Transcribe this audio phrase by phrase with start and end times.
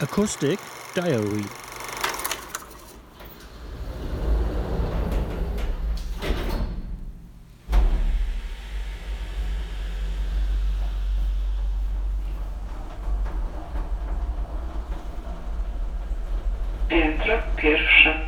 [0.00, 0.60] Acoustic
[0.94, 1.42] Diary
[16.88, 18.27] Piętro pierwsze.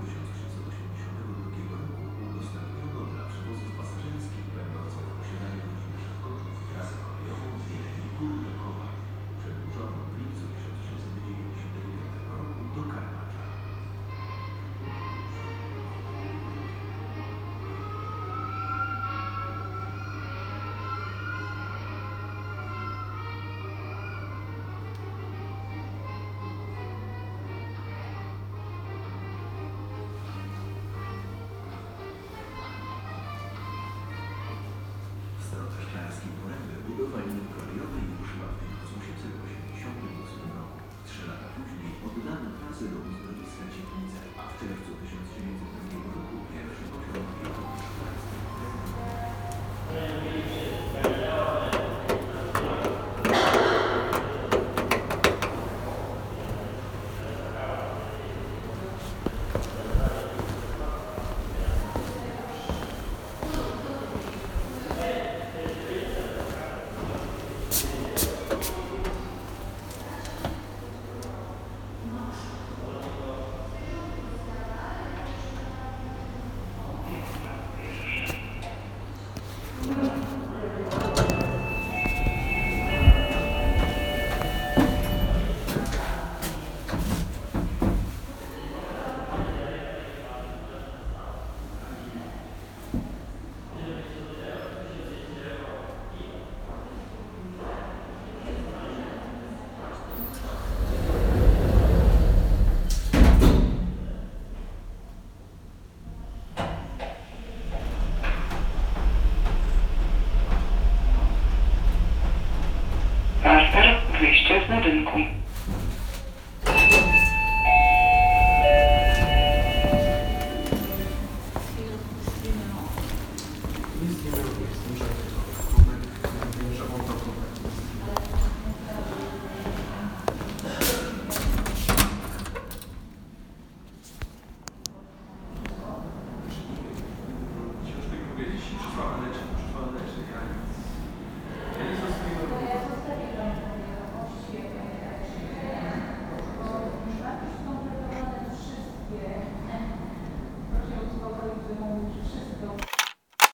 [0.00, 0.37] W
[42.78, 44.70] 自融合的一次的经历在啊这个
[114.88, 115.38] 分後